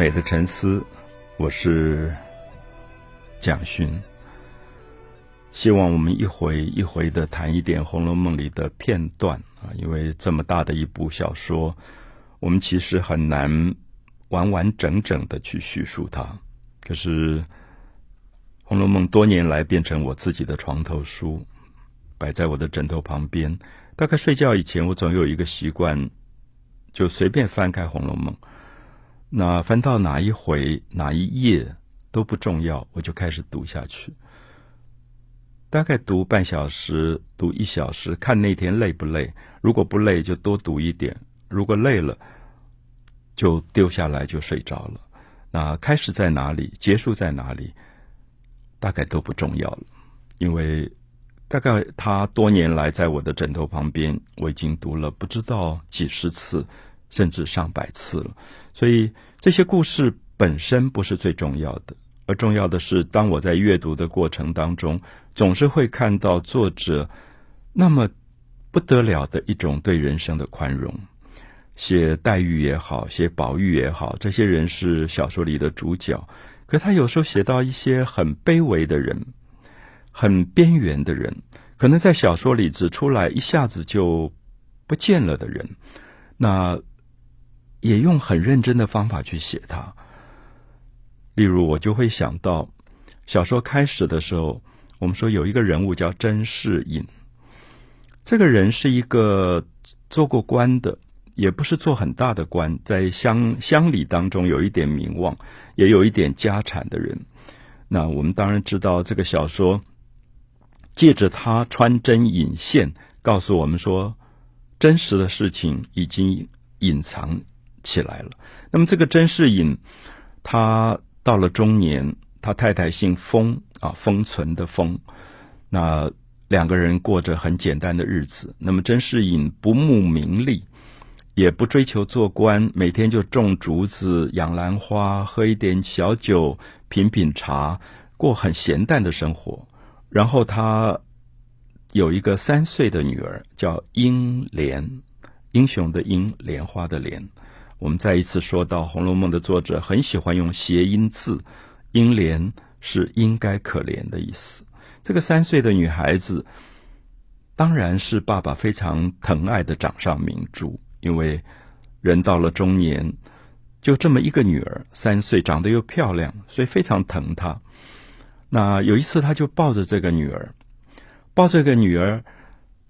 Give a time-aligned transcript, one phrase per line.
[0.00, 0.82] 美的沉思，
[1.36, 2.16] 我是
[3.38, 3.86] 蒋勋。
[5.52, 11.76] 希望我们一回一回的谈一点《红楼梦》里的片段啊，因为这么大的一部小说，
[12.38, 13.74] 我们其实很难
[14.30, 16.26] 完完整整的去叙述它。
[16.80, 17.38] 可是
[18.64, 21.44] 《红楼梦》多年来变成我自己的床头书，
[22.16, 23.58] 摆在我的枕头旁边。
[23.96, 26.08] 大概睡觉以前，我总有一个习惯。
[26.94, 28.34] 就随便翻开《红楼梦》，
[29.30, 31.76] 那翻到哪一回、哪一页
[32.10, 34.12] 都不重要，我就开始读下去。
[35.70, 39.32] 大概读半小时，读一小时，看那天累不累。
[39.60, 41.14] 如果不累，就多读一点；
[41.48, 42.18] 如果累了，
[43.36, 45.00] 就丢下来就睡着了。
[45.50, 47.72] 那开始在哪里，结束在哪里，
[48.78, 49.82] 大概都不重要了，
[50.38, 50.90] 因为。
[51.52, 56.64] 大概他多年来在我的枕头旁边，我已经读了不知道几十次，
[57.10, 58.34] 甚至上百次了。
[58.72, 64.98] 所以这些故事本身不是最重要的，而重要的是，当我在阅读的过程当中，
[65.34, 67.10] 总是会看到作者
[67.74, 68.08] 那么
[68.70, 70.98] 不得了的一种对人生的宽容。
[71.76, 76.26] 写黛玉也好，写宝玉也好，这些人是小说里的主角，
[76.66, 79.26] 可他有时候写到一些很卑微的人。
[80.12, 81.36] 很边缘的人，
[81.76, 84.32] 可能在小说里指出来一下子就
[84.88, 85.76] 不见了的人，
[86.36, 86.80] 那
[87.80, 89.94] 也用很认真的方法去写它。
[91.34, 92.68] 例如，我就会想到
[93.26, 94.62] 小说开始的时候，
[94.98, 97.06] 我们说有一个人物叫甄士隐，
[98.24, 99.64] 这个人是一个
[100.08, 100.98] 做过官的，
[101.34, 105.36] 也不是做很大的官，在乡乡里当中有一点名望，
[105.76, 107.18] 也有一点家产的人。
[107.88, 109.82] 那我们当然知道这个小说。
[110.92, 112.92] 借着他穿针引线，
[113.22, 114.16] 告诉我们说，
[114.78, 116.48] 真实的事情已经
[116.80, 117.40] 隐藏
[117.82, 118.30] 起来了。
[118.70, 119.76] 那么，这个甄士隐，
[120.42, 124.98] 他到了中年，他太太姓封啊，封存的封。
[125.68, 126.10] 那
[126.48, 128.54] 两个人过着很简单的日子。
[128.58, 130.64] 那么，甄士隐不慕名利，
[131.34, 136.58] 也不追求做官，每天就种竹子、养兰花，喝一点小酒，
[136.88, 137.80] 品品茶，
[138.16, 139.66] 过很闲淡的生活。
[140.08, 140.98] 然后他
[141.92, 145.02] 有一个三岁的女儿，叫英莲，
[145.52, 147.28] 英雄的英，莲花的莲。
[147.80, 151.42] 我们再一次说到《红楼梦》的作者很喜欢用谐音字，
[151.92, 154.62] 英莲是应该可怜的意思。
[155.02, 156.44] 这个三岁的女孩子，
[157.56, 161.42] 当然是爸爸非常疼爱的掌上明珠，因为
[162.02, 163.10] 人到了中年，
[163.80, 167.58] 就这么一个女儿，三岁，长得又漂亮，所以非常疼她。
[168.50, 170.54] 那有一次，他就抱着这个女儿，
[171.32, 172.22] 抱这个女儿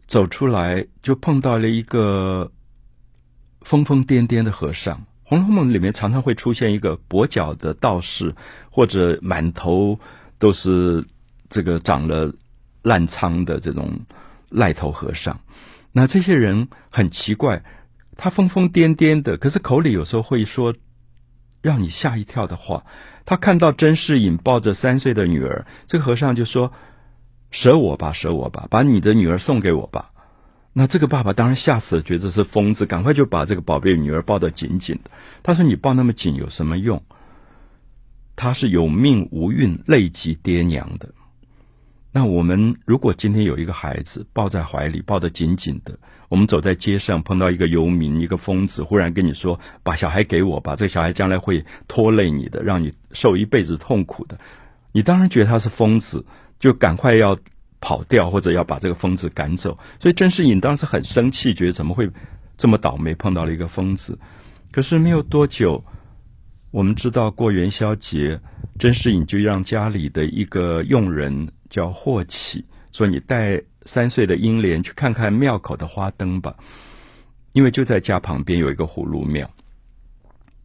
[0.09, 2.51] 走出来，就碰到了一个
[3.63, 4.97] 疯疯癫癫的和尚。
[5.23, 8.35] 《红楼梦》里面常常会出现一个跛脚的道士，
[8.71, 9.99] 或者满头
[10.39, 11.05] 都是
[11.49, 12.33] 这个长了
[12.83, 14.01] 烂疮的这种
[14.49, 15.39] 赖头和尚。
[15.93, 17.63] 那这些人很奇怪，
[18.17, 20.75] 他疯疯癫癫的，可是口里有时候会说
[21.63, 22.85] 让你吓一跳的话。
[23.25, 26.73] 他看到甄士隐抱着三岁的女儿，这个和尚就说
[27.53, 30.11] ：“舍我吧，舍我吧，把你的女儿送给我吧。”
[30.73, 35.11] 那这个爸爸当然吓死了，觉得是疯子，赶快就把这个宝贝女儿抱得紧紧的。
[35.43, 37.03] 他说：“你抱那么紧有什么用？
[38.37, 41.13] 他是有命无运，累及爹娘的。”
[42.13, 45.99] 那我们如果今天有一个孩子抱在怀里，抱得紧紧的，
[46.29, 54.39] 我们走在街上碰到一个游民、一个疯子，忽然跟你说：“把小孩给我吧，这个小孩将来会拖累你的，让你受一辈子痛苦的。”
[54.93, 56.25] 你当然觉得他是疯子，
[56.59, 57.39] 就赶快要
[57.81, 59.79] 跑掉，或者要把这个疯子赶走。
[59.99, 62.11] 所以甄士隐当时很生气，觉得怎么会
[62.57, 64.19] 这么倒霉，碰到了一个疯子。
[64.71, 65.85] 可是没有多久，
[66.71, 68.41] 我们知道过元宵节，
[68.79, 71.49] 甄士隐就让家里的一个佣人。
[71.71, 76.53] 叫霍启说：“你带三岁的英莲去看看庙口的花灯吧，
[77.53, 79.49] 因为就在家旁边有一个葫芦庙。”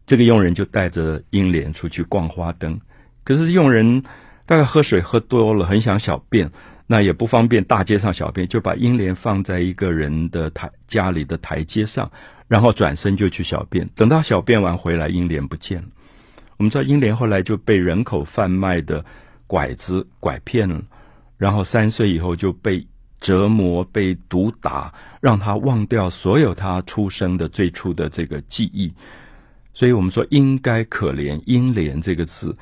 [0.08, 2.82] 这个佣人就带着英莲出去逛花灯。
[3.24, 4.02] 可是佣人
[4.48, 6.52] 大概喝水喝多了，很想小便，
[6.88, 12.12] 那也不方便大街上小便，就把英莲放在一个人的台家里的台阶上，
[12.48, 13.90] 然后转身就去小便。
[13.96, 15.88] 等到小便完回来，英莲不见了。
[16.58, 19.04] 我们知道英莲后来就被人口贩卖的
[19.48, 20.82] 拐子拐骗了。
[21.38, 22.86] 然后三岁以后就被
[23.20, 28.94] 折磨、被毒打，让他忘掉所有他出生的最初的这个记忆。
[29.74, 32.56] 所以我们说应该可怜“英莲”这个字。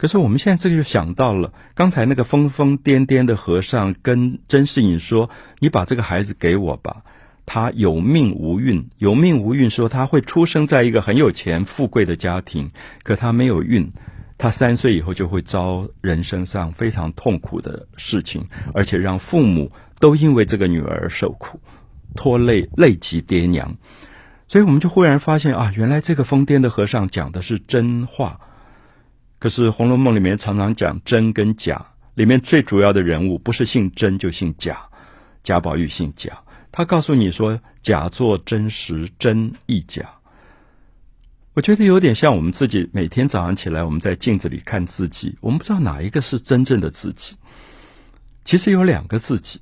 [0.00, 5.28] 可是我们现在这个就想到了，刚才那个疯疯癫癫的和尚跟甄士隐说
[5.60, 7.02] ：“你把这个孩子给我吧。”
[7.44, 12.70] 他有命无运，有命无运，说他会出生在一个很有钱、富贵的家庭，
[13.02, 13.92] 可他没有运，
[14.38, 21.60] 他三岁以后就会遭人生上非常痛苦的事情，而且让父母都因为这个女儿受苦，
[22.16, 23.76] 拖累累及爹娘。
[24.48, 28.40] 所以我们就忽然发现啊，原来这个疯癫的和尚讲的是真话。
[29.40, 31.84] 可是《红楼梦》里面常常讲真跟假，
[32.14, 34.78] 里面最主要的人物不是姓真就姓贾，
[35.42, 36.30] 贾宝玉姓贾。
[36.70, 40.04] 他告诉你说：“假作真实，真亦假。”
[41.54, 47.34] 我觉得有点像我们自己每天早上起来，我们在镜子里看自己，我们不知道哪一个是真正的自己。
[48.44, 49.58] 其实有两个自己，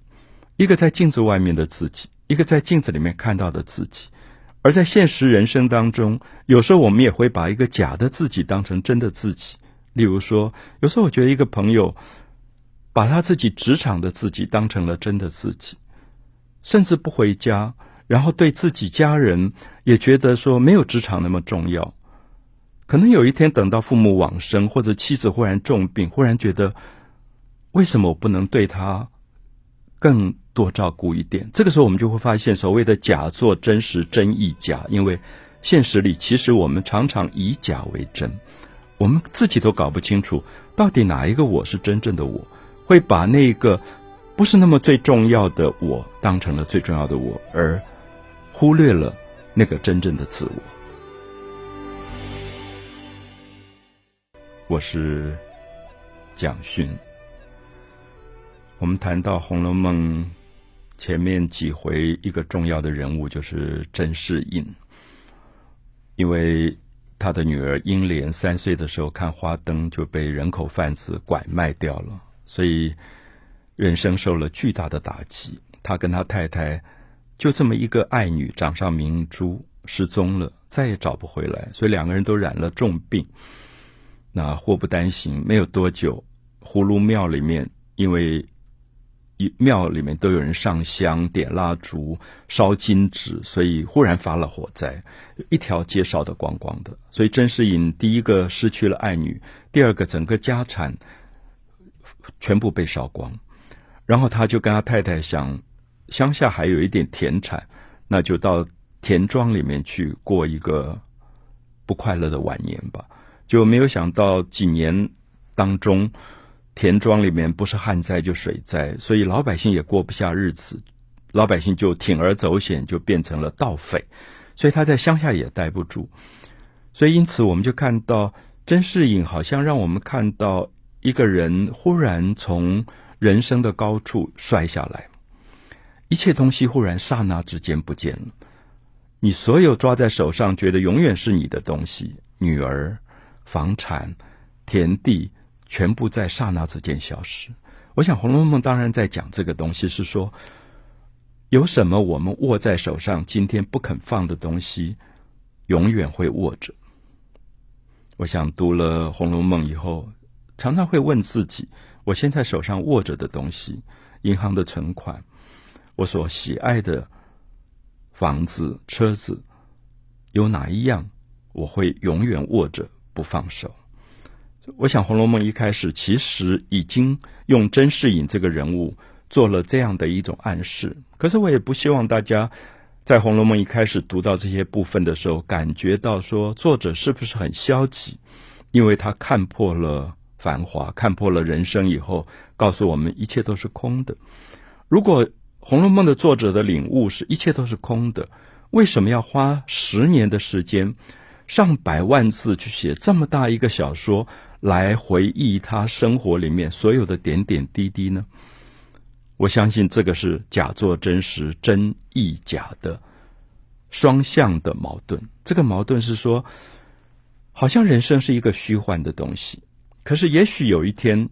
[0.56, 4.08] 一个在镜子外面的自己，一个在镜子里面看到的自己。
[4.62, 9.56] 而在现实人生当中，有时候我们也会把一个假的自己当成真的自己。
[9.98, 11.96] 例如说，有时候我觉得一个朋友
[12.92, 15.76] 把他自己职场的自己当成了真的自己。
[16.62, 17.74] 甚至不回家，
[18.06, 19.52] 然后对自己家人
[19.82, 21.94] 也觉得说没有职场那么重要。
[22.86, 26.74] 可能有一天等到父母往生，或者妻子忽然重病，忽然觉得
[27.72, 29.08] 为什么我不能对他
[29.98, 31.50] 更多照顾一点？
[31.52, 34.86] 这个时候我们就会发现，所谓的假作真实，真亦假。
[34.88, 35.18] 因为
[35.62, 38.30] 现实里其实我们常常以假为真，
[38.98, 40.42] 我们自己都搞不清楚
[40.76, 42.46] 到底哪一个我是真正的我，
[42.84, 43.80] 会把那个。
[44.36, 47.82] 不是那么最重要的我当成了最重要的我，而
[48.52, 49.12] 忽略了
[49.52, 50.52] 那个真正的自我。
[54.68, 55.36] 我是
[56.36, 56.88] 蒋勋。
[58.78, 60.24] 我们谈到《红楼梦》
[60.98, 64.64] 前面几回，一个重要的人物就是甄士隐，
[66.14, 66.78] 因为
[67.18, 72.94] 他的女儿英莲三岁的时候看花灯就被人口贩子拐卖掉了，所以。
[73.78, 76.82] 人生受了巨大的打击，他跟他太太
[77.38, 83.24] 就这么一个爱女，掌上明珠失踪了，再也找不回来，所以两个人都染了重病。
[84.32, 86.24] 那祸不单行，没有多久，
[86.60, 88.44] 葫芦庙里面因为
[89.58, 92.18] 庙里面都有人上香、点蜡烛、
[92.48, 95.00] 烧金纸，所以忽然发了火灾，
[95.48, 96.96] 一条街烧得光光的。
[97.10, 99.40] 所以甄士隐第一个失去了爱女，
[99.70, 100.92] 第二个整个家产
[102.40, 103.32] 全部被烧光。
[104.04, 105.56] 然后他就跟他太太想，
[106.08, 107.62] 乡下还有一点田产，
[108.08, 108.66] 那就到
[109.02, 110.98] 田庄里面去过一个
[111.86, 113.04] 不快乐的晚年吧。
[113.46, 115.08] 就没有想到几年
[115.54, 116.10] 当中，
[116.78, 120.80] 田庄里面不是旱灾就水灾，所以老百姓也过不下日子，
[121.32, 124.04] 老百姓就铤而走险，就变成了盗匪。
[124.54, 126.08] 所以他在乡下也待不住，
[126.92, 128.32] 所以因此我们就看到
[128.64, 130.70] 甄士隐好像让我们看到
[131.00, 132.86] 一个人忽然从。
[133.20, 135.08] 人生的高处摔下来，
[136.06, 138.28] 一切东西忽然刹那之间不见了。
[139.18, 142.96] 你所有抓在手上，觉得永远是你的东西，女儿、
[143.44, 144.14] 房产、
[144.66, 145.32] 田地，
[145.68, 147.50] 全部在刹那之间消失。
[147.94, 150.32] 我想《红楼梦》当然在讲这个东西，是说
[151.50, 154.96] 有什么我们握在手上，今天不肯放的东西，
[155.66, 156.74] 永远会握着。
[158.16, 160.08] 我想读了《红楼梦》以后，
[160.56, 161.68] 常常会问自己。
[162.04, 163.82] 我现在手上握着的东西，
[164.22, 165.22] 银行的存款，
[165.94, 167.06] 我所喜爱的
[168.12, 169.42] 房子、车子，
[170.32, 171.08] 有哪一样
[171.52, 173.74] 我会永远握着不放手？
[174.76, 178.96] 我想《红楼梦》一开始其实已经用甄士隐这个人物
[179.30, 180.96] 做了这样的一种暗示。
[181.16, 182.50] 可是我也不希望大家
[183.04, 188.18] 在《红楼梦》一开始读到这些部分的时候，感觉到说作者是不是很消极，
[188.70, 190.14] 因为他看破了。
[190.40, 192.24] 繁华看破了人生以后，
[192.56, 194.16] 告诉我们一切都是空的。
[194.86, 195.26] 如果
[195.58, 198.28] 《红楼梦》的作者的领悟是一切都是空的，
[198.70, 200.94] 为什么要花十年的时间、
[201.48, 204.28] 上百万字去写这么大一个小说，
[204.60, 208.26] 来回忆他生活里面所有的点点滴滴呢？
[209.36, 213.00] 我相信这个是假作真实、真亦假的
[213.88, 215.22] 双向的矛盾。
[215.44, 216.44] 这个矛盾是说，
[217.52, 219.62] 好像人生是一个虚幻的东西。
[220.02, 221.28] 可是，也许有一天，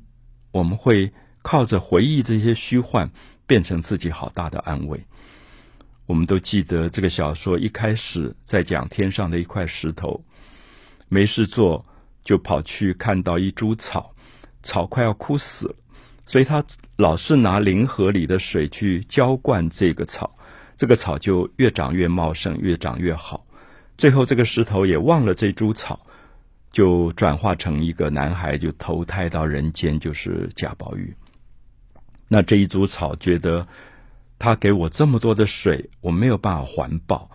[0.52, 3.10] 我们会靠着回忆这些虚幻，
[3.46, 5.00] 变成自己好大的安慰。
[6.06, 10.24] 我们都记得这个小说一开始在讲天上的一块石头，
[11.08, 11.84] 没事做
[12.26, 14.12] 就跑去看到一株草，
[14.62, 15.74] 草快要枯死了，
[16.26, 16.62] 所以他
[16.96, 20.36] 老是拿灵河里的水去浇灌这个草，
[20.74, 23.46] 这个草就越长越茂盛，越长越好。
[23.96, 25.98] 最后，这个石头也忘了这株草。
[26.72, 31.16] 就转化成一个男孩，就投胎到人间，就是贾宝玉。
[32.28, 33.66] 那这一株草觉得
[34.38, 37.30] 他给我这么多的水，我没有办法环保，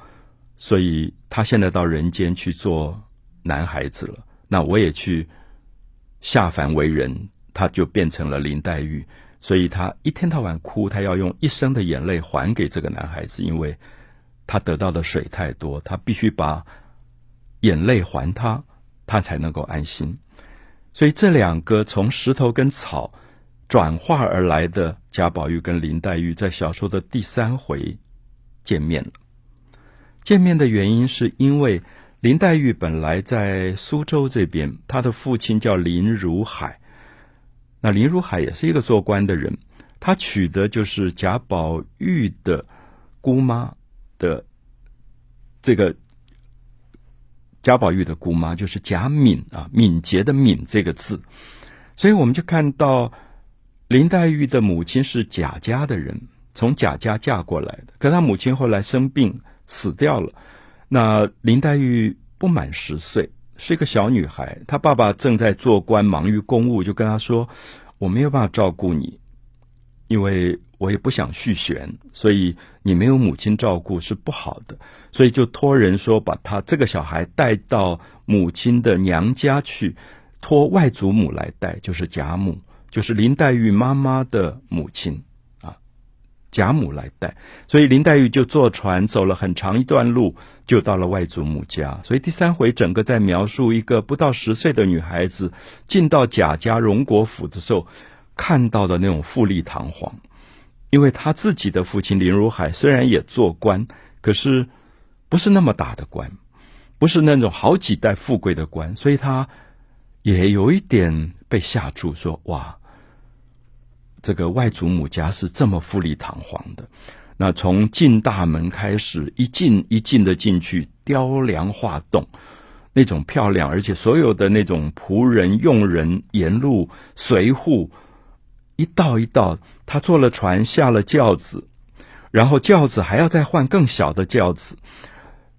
[0.57, 3.01] 所以他现在到人间去做
[3.41, 4.19] 男孩子了。
[4.53, 5.25] 那我也去
[6.19, 9.05] 下凡为人，他就变成了林黛玉。
[9.39, 13.73] 所以他一天到晚哭，他要用一生的眼泪还给这个男孩子，因为
[14.45, 16.65] 他得到的水太多，他必须把
[17.61, 18.61] 眼泪还他，
[19.07, 20.19] 他才能够安心。
[20.91, 23.13] 所以这两个从石头跟草
[23.69, 27.97] 转化而来的贾宝玉跟林黛玉，在小说的第三回
[28.65, 29.11] 见面了。
[30.25, 31.81] 见面的原因是因为
[32.21, 36.79] 林黛玉本来在苏州这边，她的父亲叫林如海。
[37.81, 39.57] 那林如海也是一个做官的人，
[39.99, 42.63] 他娶的就是贾宝玉的
[43.21, 43.73] 姑妈
[44.19, 44.45] 的
[45.63, 45.95] 这个
[47.63, 51.23] 贾宝玉的姑妈，就是贾敏啊，敏捷的敏这个字，
[51.95, 53.11] 所以我们就看到
[53.87, 56.21] 林黛玉的母亲是贾家的人，
[56.53, 60.31] 从贾家嫁过来的，可她母亲后来生病死掉了，
[60.93, 63.29] 那林黛玉不满十岁。
[63.55, 67.47] 是一个小女孩，她爸爸正在做官，忙于公务，就跟她说
[67.99, 69.19] ：“我没有办法照顾你，
[70.07, 74.75] 因为我也不想续弦，所以你没有母亲照顾是不好的，
[75.11, 79.95] 所以就托人说把她这个小孩带到母亲的娘家去，
[80.41, 82.57] 托外祖母来带，就是贾母，
[82.89, 85.23] 就是林黛玉妈妈的母亲。”
[86.51, 87.33] 贾母来带，
[87.65, 90.35] 所以林黛玉就坐船走了很长一段路，
[90.67, 91.97] 就到了外祖母家。
[92.03, 95.53] 所以第三回整个在描述一个不到十岁的女孩子
[95.87, 97.87] 进到贾家荣国府的时候，
[98.35, 100.13] 看到的那种富丽堂皇。
[100.89, 103.87] 因为她自己的父亲林如海虽然也做官，
[104.19, 104.67] 可是
[105.29, 106.29] 不是那么大的官，
[106.99, 109.47] 不是那种好几代富贵的官，所以她
[110.21, 112.77] 也有一点被吓住，说哇。
[114.21, 116.87] 这个外祖母家是这么富丽堂皇的，
[117.37, 122.27] 那从进大门开始，一进一进的进去，雕梁画栋，
[122.93, 127.89] 那种漂亮，而且所有的那种仆人、佣人沿路随护，
[128.75, 131.67] 一道一道，他坐了船，下了轿子，
[132.29, 134.77] 然后轿子还要再换更小的轿子。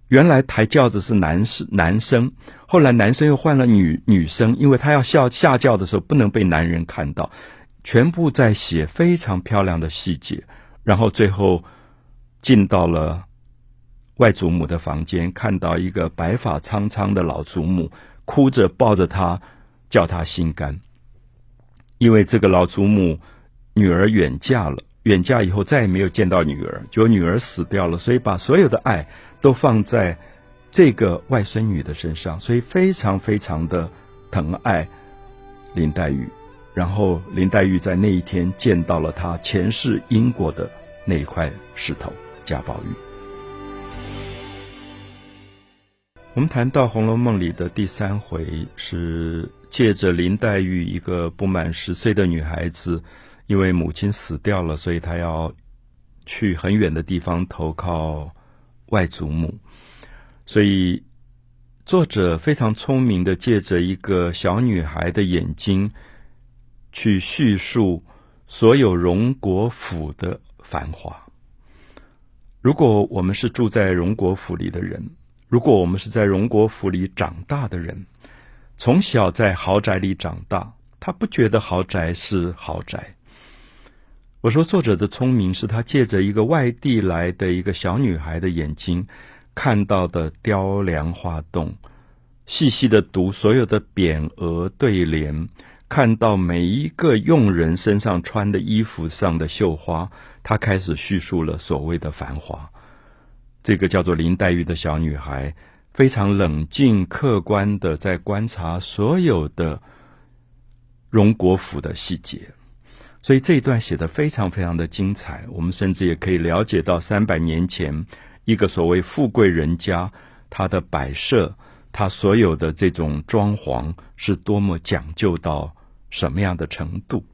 [0.07, 2.31] 原来抬轿子是男士男生，
[2.69, 7.31] 后来男生又换了女女生，因为他要下下轿的时候不能被男人看到。
[7.85, 10.43] 全部在写非常漂亮的细节，
[10.85, 11.63] 然后最后
[12.41, 13.25] 进到了
[14.17, 17.91] 外祖母的房间，看到一个白发苍苍的老祖母
[18.25, 19.41] 哭着抱着他，
[19.91, 20.79] 叫他心肝。
[21.99, 23.19] 因为这个老祖母
[23.75, 29.07] 女儿远嫁了，远嫁以后再也没有见到女儿，就女儿死掉了，所以把所有的爱
[29.41, 30.17] 都放在
[30.71, 33.89] 这个外孙女的身上，所以非常非常的
[34.31, 34.87] 疼爱
[35.75, 36.29] 林黛玉。
[36.75, 40.71] 然后林黛玉在那一天见到了她前世因果的
[41.05, 42.13] 那一块石头
[42.45, 42.89] 贾宝玉。
[46.35, 53.03] 我们谈到《红楼梦》里的第三回，是借着林黛玉一个不满十岁的女孩子，
[53.47, 55.53] 因为母亲死掉了，所以她要
[56.25, 58.35] 去很远的地方投靠
[58.87, 59.59] 外祖母，
[60.47, 61.03] 所以
[61.85, 65.91] 作者非常聪明的借着一个小女孩的眼睛。
[66.93, 68.05] 去叙述
[68.47, 71.21] 所有荣国府的繁华。
[72.61, 75.03] 如果我们是住在荣国府里的人，
[75.49, 78.07] 如果我们是在荣国府里长大的人，
[78.77, 83.17] 从小在豪宅里长大，他不觉得豪宅是豪宅。
[84.41, 89.07] 我说，作者的聪明是他借着一个外地来的一个小女孩的眼睛
[89.55, 91.75] 看到的雕梁画栋，
[92.45, 95.49] 细细的读所有的匾额对联。
[95.93, 100.11] 看到每一个佣人身上穿的衣服上的绣花，
[100.43, 102.67] 他开始叙述了所谓的繁华。
[103.63, 105.55] 这个叫做林黛玉的小女孩，
[105.93, 109.79] 非常冷静客观的在观察所有的
[111.11, 112.41] 荣国府的细节，
[113.21, 115.45] 所以这一段写的非常非常的精彩。
[115.51, 118.07] 我们甚至也可以了解到三百年前
[118.47, 120.11] 一个所谓富贵人家，
[120.49, 121.55] 他的摆设，
[121.93, 125.71] 他所有的这种装潢是多么讲究到。
[126.13, 127.25] 什么样的程度？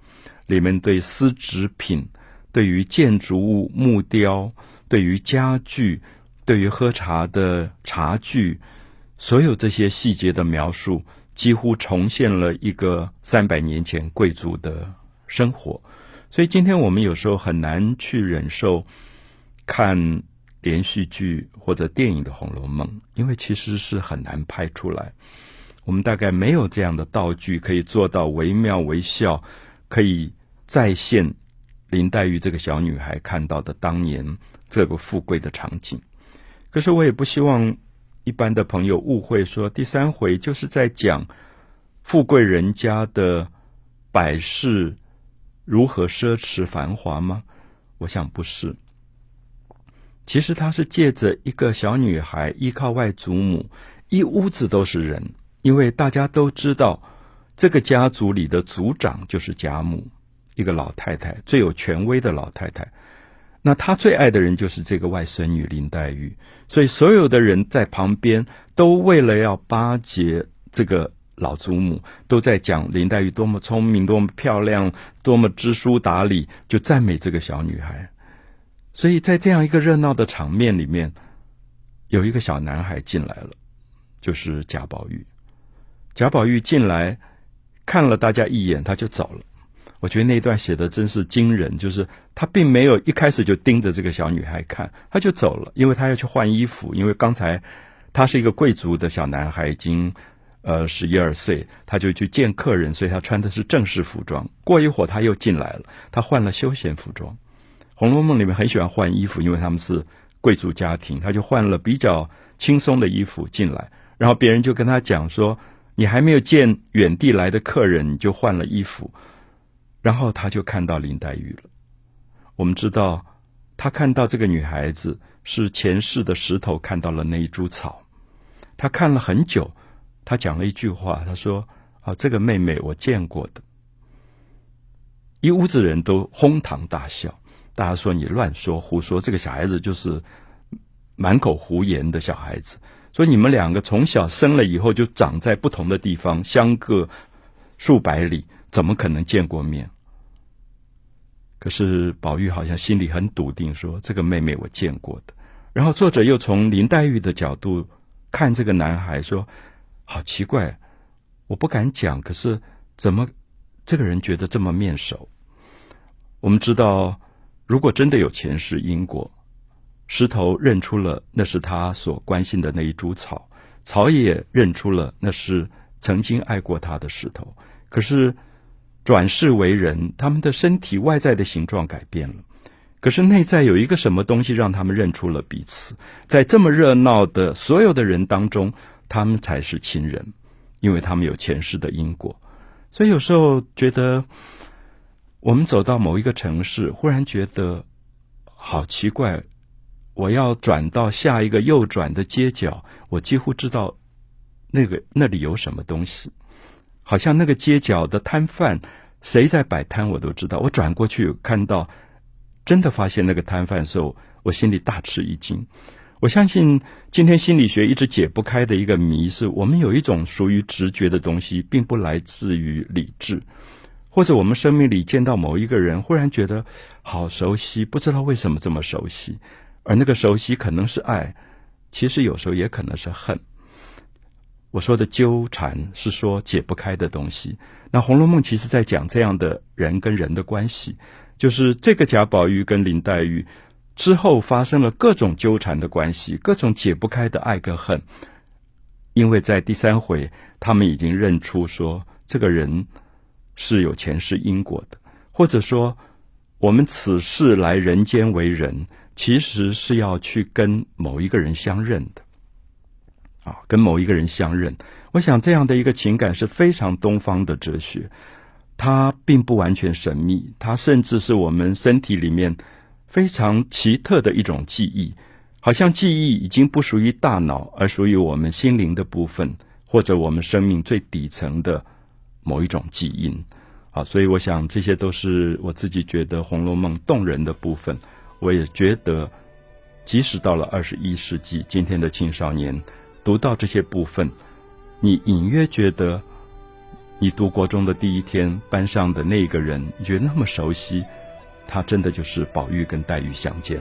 [0.46, 2.08] 里面对丝织品、
[2.52, 4.50] 对于建筑物木雕、
[4.88, 6.00] 对于家具、
[6.46, 8.58] 对于喝茶的茶具，
[9.18, 11.04] 所有这些细节的描述，
[11.34, 14.94] 几乎重现了一个三百年前贵族的
[15.26, 15.82] 生活。
[16.30, 18.86] 所以今天我们有时候很难去忍受
[19.66, 20.22] 看
[20.60, 25.12] 连续剧或者电影的《红楼梦》，因为其实是很难拍出来。
[25.88, 29.42] 我们大概没有这样的道具可以做到惟妙惟肖，
[29.88, 30.30] 可以
[30.66, 31.32] 再现
[31.88, 34.36] 林黛玉这个小女孩看到的当年
[34.68, 35.98] 这个富贵的场景。
[36.68, 37.74] 可是我也不希望
[38.24, 41.26] 一般的朋友误会，说第三回就是在讲
[42.02, 43.48] 富贵人家的
[44.12, 44.94] 百事
[45.64, 47.42] 如何奢侈繁华吗？
[47.96, 48.76] 我想不是。
[50.26, 53.70] 其实他是借着一个小女孩依靠外祖母，
[54.10, 55.32] 一屋子都是人，
[55.68, 56.98] 因为大家都知道
[57.54, 60.02] 这个家族里的族长就是贾母，
[60.54, 62.90] 一个老太太，最有权威的老太太。
[63.60, 66.34] 那她最爱的人就是这个外孙女林黛玉，
[66.68, 68.42] 所以所有的人在旁边
[68.74, 74.90] 都为了要巴结这个老祖母，都在讲林黛玉多么聪明、多么漂亮、
[75.22, 78.08] 多么知书达理，就赞美这个小女孩。
[78.94, 81.12] 所以在这样一个热闹的场面里面，
[82.06, 83.50] 有一个小男孩进来了，
[84.18, 85.26] 就是贾宝玉。
[86.18, 87.16] 贾宝玉进来
[87.86, 89.40] 看了大家一眼，他就走了。
[90.00, 96.92] 我觉得那段写的真是惊人，就是他并没有一开始就盯着这个小女孩看，他就走了，因为他要去换衣服。
[96.92, 97.62] 因为刚才
[98.12, 100.12] 他是一个贵族的小男孩，已经
[100.62, 104.50] 呃十一二岁，他就去见客人，所以他穿的是正式服装。
[104.64, 107.30] 过一会儿他又进来了，他换了休闲服装。
[107.94, 110.04] 《红楼梦》里面很喜欢换衣服，因为他们是
[110.40, 115.56] 贵族家庭，他就换了比较轻松的衣服进来，然后别人就跟他讲说
[115.98, 119.12] ：“你还没有见远地来的客人，你就换了衣服。”
[120.00, 121.68] 然后他就看到林黛玉了。
[122.54, 123.26] 我们知道，
[123.76, 128.00] 他看到这个女孩子是前世的石头看到了那一株草，
[128.76, 129.68] 他看了很久，
[130.24, 131.66] 他讲了一句话，他说
[132.02, 133.60] ：“啊，这个妹妹我见过的。”
[135.42, 137.36] 一屋子人都哄堂大笑。
[137.74, 140.22] 大家说你乱说胡说，这个小孩子就是
[141.16, 142.78] 满口胡言的小孩子。
[143.12, 147.08] 所以你们两个从小生了以后就长在不同的地方，相隔
[147.76, 149.90] 数百里，怎么可能见过面？
[151.58, 155.34] 可是宝玉好像心里很笃定，说这个妹妹我见过的。
[155.72, 157.88] 然后作者又从林黛玉的角度
[158.30, 159.46] 看这个男孩，说
[160.04, 160.78] 好奇怪，
[161.46, 162.60] 我不敢讲，可是
[162.96, 163.28] 怎么
[163.84, 165.28] 这个人觉得这么面熟？
[166.40, 167.20] 我们知道。
[167.66, 169.30] 如果真的有前世因果，
[170.08, 173.48] 石头认出了那是他所关心的那一株草，
[173.84, 177.56] 草也认出了那是曾经爱过他的石头。
[177.88, 178.34] 可是
[179.04, 182.34] 转世为人，他们的身体外在的形状改变了，
[182.98, 185.94] 可是内在有一个什么东西让他们认出了彼此。
[186.26, 188.72] 在这么热闹的所有的人当中，
[189.08, 190.34] 他们才是亲人，
[190.80, 192.40] 因为他们有前世的因果。
[192.90, 194.24] 所以有时候觉得。
[195.40, 197.84] 我们走到某一个城市，忽然觉得
[198.44, 199.40] 好奇怪。
[200.18, 203.96] 我要转到下一个右转的街角，我几乎知道
[204.72, 206.32] 那个那里有什么东西。
[207.04, 208.80] 好像那个街角的摊贩
[209.22, 210.58] 谁在摆摊，我都知道。
[210.58, 211.88] 我转过去看到，
[212.64, 215.64] 真的发现那个摊贩的时候，我心里大吃一惊。
[216.18, 216.80] 我相信
[217.12, 223.40] 今天心理学一直解不开的一个谜，是我们有一种属于直觉的东西，并不来自于理智。
[224.08, 226.66] 或者我们生命里见到某一个人，忽然觉得
[227.02, 229.38] 好熟悉，不知道为什么这么熟悉，
[229.88, 231.34] 而那个熟悉可能是爱，
[231.90, 233.40] 其实有时候也可能是恨。
[234.70, 237.56] 我说的纠缠是说解不开的东西。
[237.90, 240.94] 那《红楼梦》其实在讲这样的人跟人的关系，
[241.38, 243.46] 就是这个贾宝玉跟林黛玉
[243.96, 248.02] 之后发生了各种纠缠的关系，各种解不开的爱跟恨，
[249.14, 252.86] 因为在第三回他们已经认出说这个人。
[253.60, 254.96] 是有前世因果的，
[255.32, 255.98] 或者说，
[256.58, 258.86] 我们此世来人间为人，
[259.18, 262.22] 其实是要去跟某一个人相认的，
[263.42, 264.76] 啊，跟某一个人相认。
[265.10, 268.08] 我想这样的一个情感是非常东方的哲学，
[268.76, 272.56] 它并不完全神秘，它甚至是我们身体里面
[273.08, 275.12] 非常奇特的一种记忆，
[275.58, 281.84] 好像记忆已经不属于大脑，而属于我们心灵的部分，或者我们生命最底层的。
[282.44, 283.44] 某一种基因，
[283.90, 287.98] 啊，所以我想这些都是我自己觉得《红楼梦》动人的部分。
[288.40, 289.30] 我也觉得，
[290.04, 292.82] 即使到了二十一世纪，今天的青少年
[293.24, 294.30] 读到这些部分，
[295.00, 296.22] 你隐约觉得，
[297.18, 301.04] 你读国中的第一天，班上的那个人，你觉得那么熟悉，
[301.66, 303.80] 他真的就是宝玉跟黛玉相见。